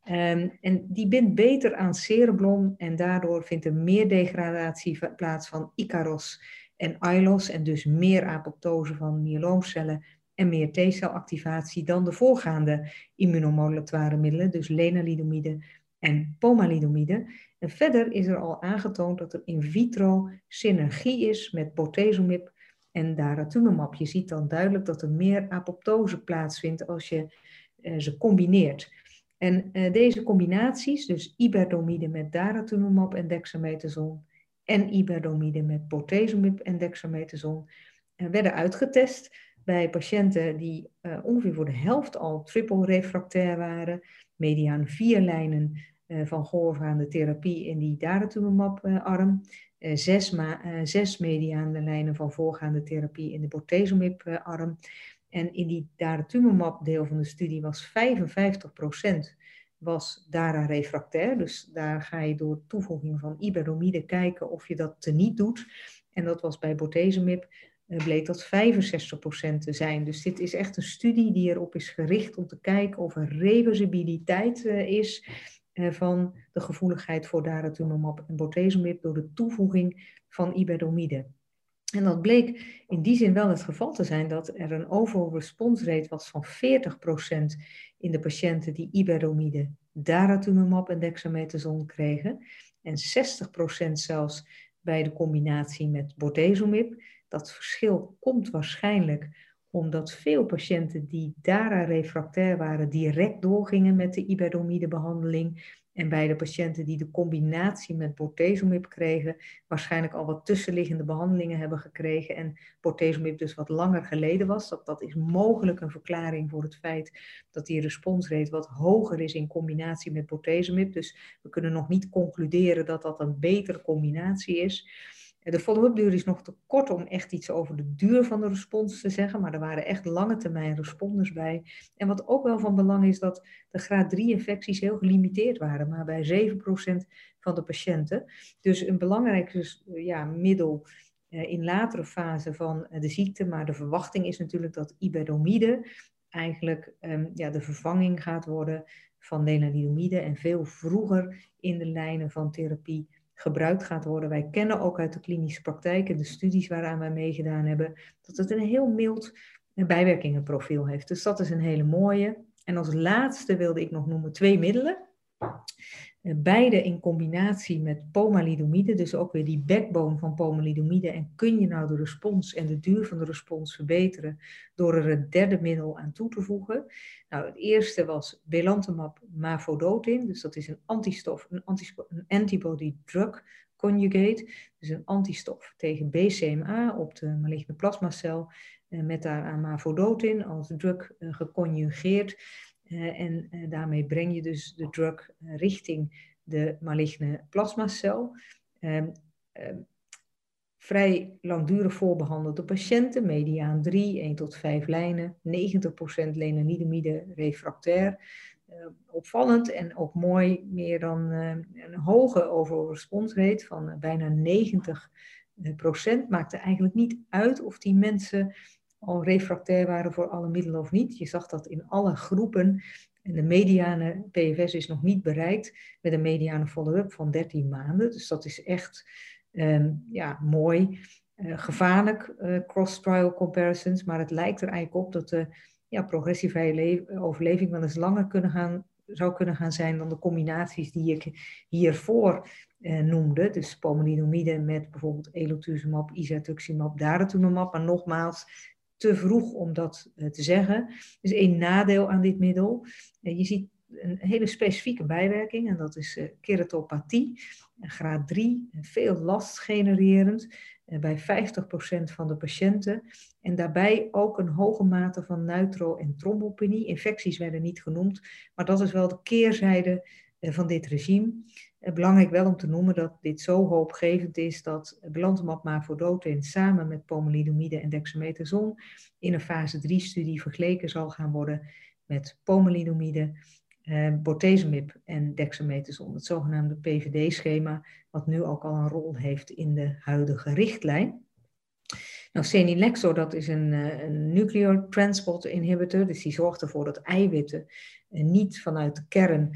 [0.05, 5.73] Um, en die bindt beter aan cereblon en daardoor vindt er meer degradatie plaats van
[5.75, 6.43] Icaros
[6.77, 14.17] en ILOS en dus meer apoptose van myeloomcellen en meer T-celactivatie dan de voorgaande immunomodulatoire
[14.17, 15.65] middelen, dus lenalidomide
[15.99, 17.27] en pomalidomide.
[17.59, 22.53] En verder is er al aangetoond dat er in vitro synergie is met bortezomib
[22.97, 23.95] en daratumumab.
[23.95, 27.27] Je ziet dan duidelijk dat er meer apoptose plaatsvindt als je
[27.81, 28.93] uh, ze combineert.
[29.39, 34.25] En uh, deze combinaties, dus iberdomide met daratumumab en dexamethason
[34.65, 37.69] en iberdomide met bortezomib en dexamethason,
[38.17, 40.91] uh, werden uitgetest bij patiënten die
[41.23, 44.01] ongeveer voor de helft al triple refractair waren,
[44.37, 45.77] mediaan vier lijnen
[46.25, 49.41] van voorgaande therapie in die daratumumab-arm.
[49.79, 54.79] Eh, zes, ma zes mediane lijnen van voorgaande therapie in de bortezomib-arm.
[55.29, 59.37] En in die daratumumab deel van de studie was 55%
[59.79, 61.39] was dara refractair.
[61.39, 65.67] Dus daar ga je door toevoeging van iberdomide kijken of je dat teniet doet.
[66.13, 67.49] En dat was bij bortezomib
[67.87, 68.49] bleek dat 65%
[69.59, 70.05] te zijn.
[70.05, 73.29] Dus dit is echt een studie die erop is gericht om te kijken of er
[73.39, 75.29] reversibiliteit is
[75.77, 81.27] van de gevoeligheid voor daratumumab en bortezomib door de toevoeging van iberdomide.
[81.95, 85.43] En dat bleek in die zin wel het geval te zijn dat er een overall
[85.61, 86.49] rate was van 40%
[87.99, 92.47] in de patiënten die iberdomide, daratumumab en dexamethason kregen.
[92.83, 92.95] En
[93.89, 94.47] 60% zelfs
[94.81, 97.03] bij de combinatie met bortezomib.
[97.29, 99.46] Dat verschil komt waarschijnlijk
[99.77, 106.37] omdat veel patiënten die DARA-refractair waren direct doorgingen met de iberdomide behandeling en bij de
[106.37, 109.37] patiënten die de combinatie met bortezomib kregen,
[109.67, 114.69] waarschijnlijk al wat tussenliggende behandelingen hebben gekregen en bortezomib dus wat langer geleden was.
[114.69, 117.19] Dat, dat is mogelijk een verklaring voor het feit
[117.51, 120.93] dat die responsrate wat hoger is in combinatie met bortezomib.
[120.93, 124.89] Dus we kunnen nog niet concluderen dat dat een betere combinatie is.
[125.51, 128.49] De follow-up duur is nog te kort om echt iets over de duur van de
[128.49, 131.63] respons te zeggen, maar er waren echt lange termijn responders bij.
[131.97, 135.89] En wat ook wel van belang is, dat de graad 3 infecties heel gelimiteerd waren,
[135.89, 136.57] maar bij 7%
[137.41, 138.25] van de patiënten.
[138.61, 140.87] Dus een belangrijk dus, ja, middel
[141.29, 145.87] eh, in latere fase van de ziekte, maar de verwachting is natuurlijk dat iberdomide
[146.29, 148.85] eigenlijk um, ja, de vervanging gaat worden
[149.19, 154.29] van lenalidomide en veel vroeger in de lijnen van therapie gebruikt gaat worden.
[154.29, 158.37] Wij kennen ook uit de klinische praktijk en de studies waaraan wij meegedaan hebben, dat
[158.37, 159.33] het een heel mild
[159.75, 161.09] bijwerkingenprofiel heeft.
[161.09, 162.37] Dus dat is een hele mooie.
[162.65, 164.99] En als laatste wilde ik nog noemen twee middelen.
[166.27, 171.11] Eh, beide in combinatie met pomalidomide, dus ook weer die backbone van pomalidomide.
[171.11, 174.39] En kun je nou de respons en de duur van de respons verbeteren
[174.75, 176.85] door er een derde middel aan toe te voegen?
[177.29, 181.63] Nou, het eerste was belantamab mafodotin, dus dat is een antistof, een,
[182.09, 183.45] een antibody drug
[183.77, 188.53] conjugate, dus een antistof tegen BCMA op de maligne plasmacel,
[188.89, 192.37] eh, met daaraan mafodotin als drug eh, geconjugeerd.
[192.89, 198.37] Uh, en uh, daarmee breng je dus de drug uh, richting de maligne plasmacel.
[198.81, 199.13] Um,
[200.79, 205.41] vrij langdurig voorbehandelde patiënten, mediaan 3, 1 tot 5 lijnen, 90%
[206.33, 208.21] lenalidomide refractair.
[209.11, 214.29] opvallend en ook mooi, meer dan een hoge overall response rate van bijna
[216.25, 216.29] 90%.
[216.29, 218.55] Maakte eigenlijk niet uit of die mensen
[218.99, 221.19] al refractair waren voor alle middelen of niet.
[221.19, 222.83] Je zag dat in alle groepen.
[223.23, 228.11] En de mediane PFS is nog niet bereikt met een mediane follow-up van 13 maanden.
[228.11, 229.09] Dus dat is echt
[229.53, 230.99] um, ja, mooi.
[231.37, 234.05] Uh, gevaarlijk, uh, cross-trial comparisons.
[234.05, 235.47] Maar het lijkt er eigenlijk op dat de
[235.89, 240.93] ja, progressievrije overleving wel eens langer kunnen gaan, zou kunnen gaan zijn dan de combinaties
[240.93, 242.49] die ik hiervoor
[242.81, 243.51] uh, noemde.
[243.51, 247.73] Dus pomalidomide met bijvoorbeeld elotuzumab, isatuximab, daratumumab.
[247.73, 248.47] Maar nogmaals,
[248.97, 250.89] te vroeg om dat eh, te zeggen.
[251.21, 252.87] Is één nadeel aan dit middel.
[253.23, 257.41] Eh, je ziet een hele specifieke bijwerking en dat is eh, keratopathie,
[257.81, 260.49] graad 3, veel last genererend
[260.85, 261.23] bij 50%
[262.03, 263.03] van de patiënten.
[263.41, 266.87] En daarbij ook een hoge mate van neutro- en trombopenie.
[266.87, 268.21] Infecties werden niet genoemd,
[268.55, 270.09] maar dat is wel de keerzijde
[270.41, 271.33] van dit regime.
[271.79, 277.07] Belangrijk wel om te noemen dat dit zo hoopgevend is dat belantamab mafodotin samen met
[277.07, 278.75] pomalidomide en dexamethason
[279.19, 281.63] in een fase 3-studie vergeleken zal gaan worden
[282.05, 283.33] met pomalidomide,
[283.83, 289.75] eh, bortezomib en dexamethason, het zogenaamde PVD-schema, wat nu ook al een rol heeft in
[289.75, 291.25] de huidige richtlijn.
[292.33, 297.67] Nou, dat is een, uh, een nuclear transport inhibitor, dus die zorgt ervoor dat eiwitten
[298.11, 299.51] uh, niet vanuit de kern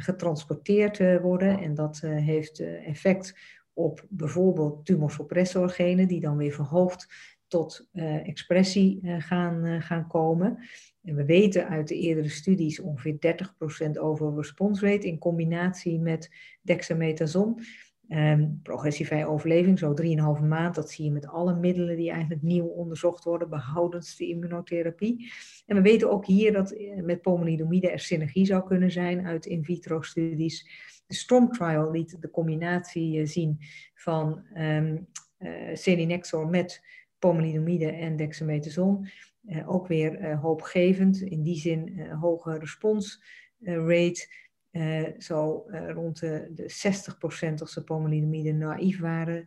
[0.00, 1.58] getransporteerd eh, worden.
[1.58, 3.38] En dat eh, heeft eh, effect
[3.72, 7.08] op bijvoorbeeld tumosuppressorgenen, die dan weer verhoogd
[7.46, 7.88] tot
[8.24, 10.58] expressie gaan, gaan komen.
[11.02, 13.36] En we weten uit de eerdere studies ongeveer
[13.96, 16.30] 30% over response rate in combinatie met
[16.62, 17.60] dexamethason.
[18.08, 19.94] Um, progressievrije overleving, zo
[20.38, 24.28] 3,5 maand, dat zie je met alle middelen die eigenlijk nieuw onderzocht worden, behoudens de
[24.28, 25.32] immunotherapie.
[25.66, 29.46] En we weten ook hier dat eh, met pomalidomide er synergie zou kunnen zijn uit
[29.46, 30.68] in vitro studies.
[31.06, 33.58] De STROM trial liet de combinatie eh, zien
[33.94, 35.06] van um,
[36.50, 36.82] met
[37.18, 39.08] pomalidomide en dexamethason.
[39.66, 43.22] Ook weer hoopgevend, in die zin hoge respons
[43.60, 44.26] rate.
[44.74, 46.62] Uh, zo uh, rond de, de
[47.52, 49.46] 60% als ze pomalidomide naïef waren,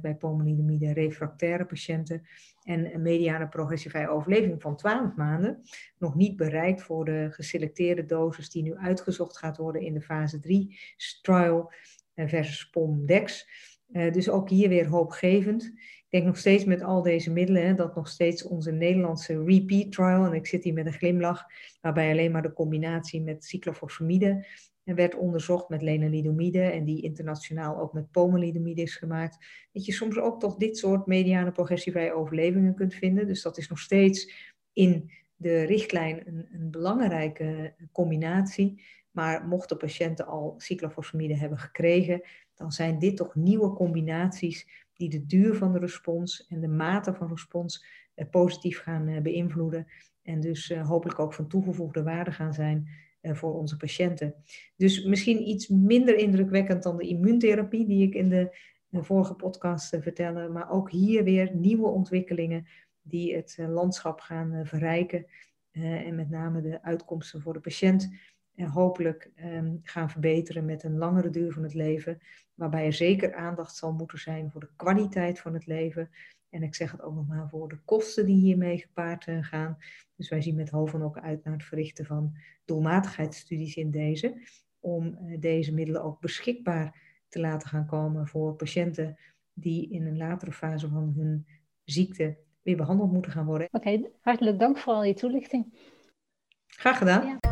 [0.00, 2.22] bij pomalidomide refractaire patiënten
[2.62, 5.62] en een mediane progressievrije overleving van 12 maanden.
[5.98, 10.40] Nog niet bereikt voor de geselecteerde dosis die nu uitgezocht gaat worden in de fase
[10.40, 10.78] 3
[11.22, 11.72] trial
[12.14, 13.48] uh, versus POM-DEX.
[13.86, 15.72] dus ook hier weer hoopgevend.
[16.12, 20.24] Denk nog steeds met al deze middelen hè, dat nog steeds onze Nederlandse repeat trial,
[20.24, 21.44] en ik zit hier met een glimlach,
[21.80, 24.46] waarbij alleen maar de combinatie met cyclophosphamide
[24.84, 29.46] werd onderzocht met lenalidomide en die internationaal ook met pomalidomide is gemaakt.
[29.72, 33.26] Dat je soms ook toch dit soort mediane progressievrije overlevingen kunt vinden.
[33.26, 34.32] Dus dat is nog steeds
[34.72, 38.82] in de richtlijn een, een belangrijke combinatie.
[39.10, 42.22] Maar mochten patiënten al cyclophosphamide hebben gekregen,
[42.54, 44.66] dan zijn dit toch nieuwe combinaties
[45.08, 47.84] die de duur van de respons en de mate van respons
[48.14, 49.86] eh, positief gaan eh, beïnvloeden.
[50.22, 52.88] En dus uh, hopelijk ook van toegevoegde waarde gaan zijn
[53.22, 54.34] voor onze patiënten.
[54.76, 60.48] Dus misschien iets minder indrukwekkend dan de immuuntherapie die ik in de, vorige podcast vertelde.
[60.48, 62.66] Maar ook hier weer nieuwe ontwikkelingen
[63.02, 65.26] die het landschap gaan verrijken.
[65.72, 68.10] en met name de uitkomsten voor de patiënt
[68.56, 72.18] hopelijk um, gaan verbeteren met een langere duur van het leven.
[72.54, 76.10] Waarbij er zeker aandacht zal moeten zijn voor de kwaliteit van het leven.
[76.50, 79.78] En ik zeg het ook nog maar voor de kosten die hiermee gepaard uh, gaan.
[80.16, 84.46] Dus wij zien met Hoven ook uit naar het verrichten van doelmatigheidsstudies in deze.
[84.80, 89.18] Om uh, deze middelen ook beschikbaar te laten gaan komen voor patiënten
[89.52, 91.46] die in een latere fase van hun
[91.84, 93.68] ziekte weer behandeld moeten gaan worden.
[93.70, 95.74] Oké, okay, hartelijk dank voor al die toelichting.
[96.66, 97.26] Graag gedaan.
[97.26, 97.51] Ja.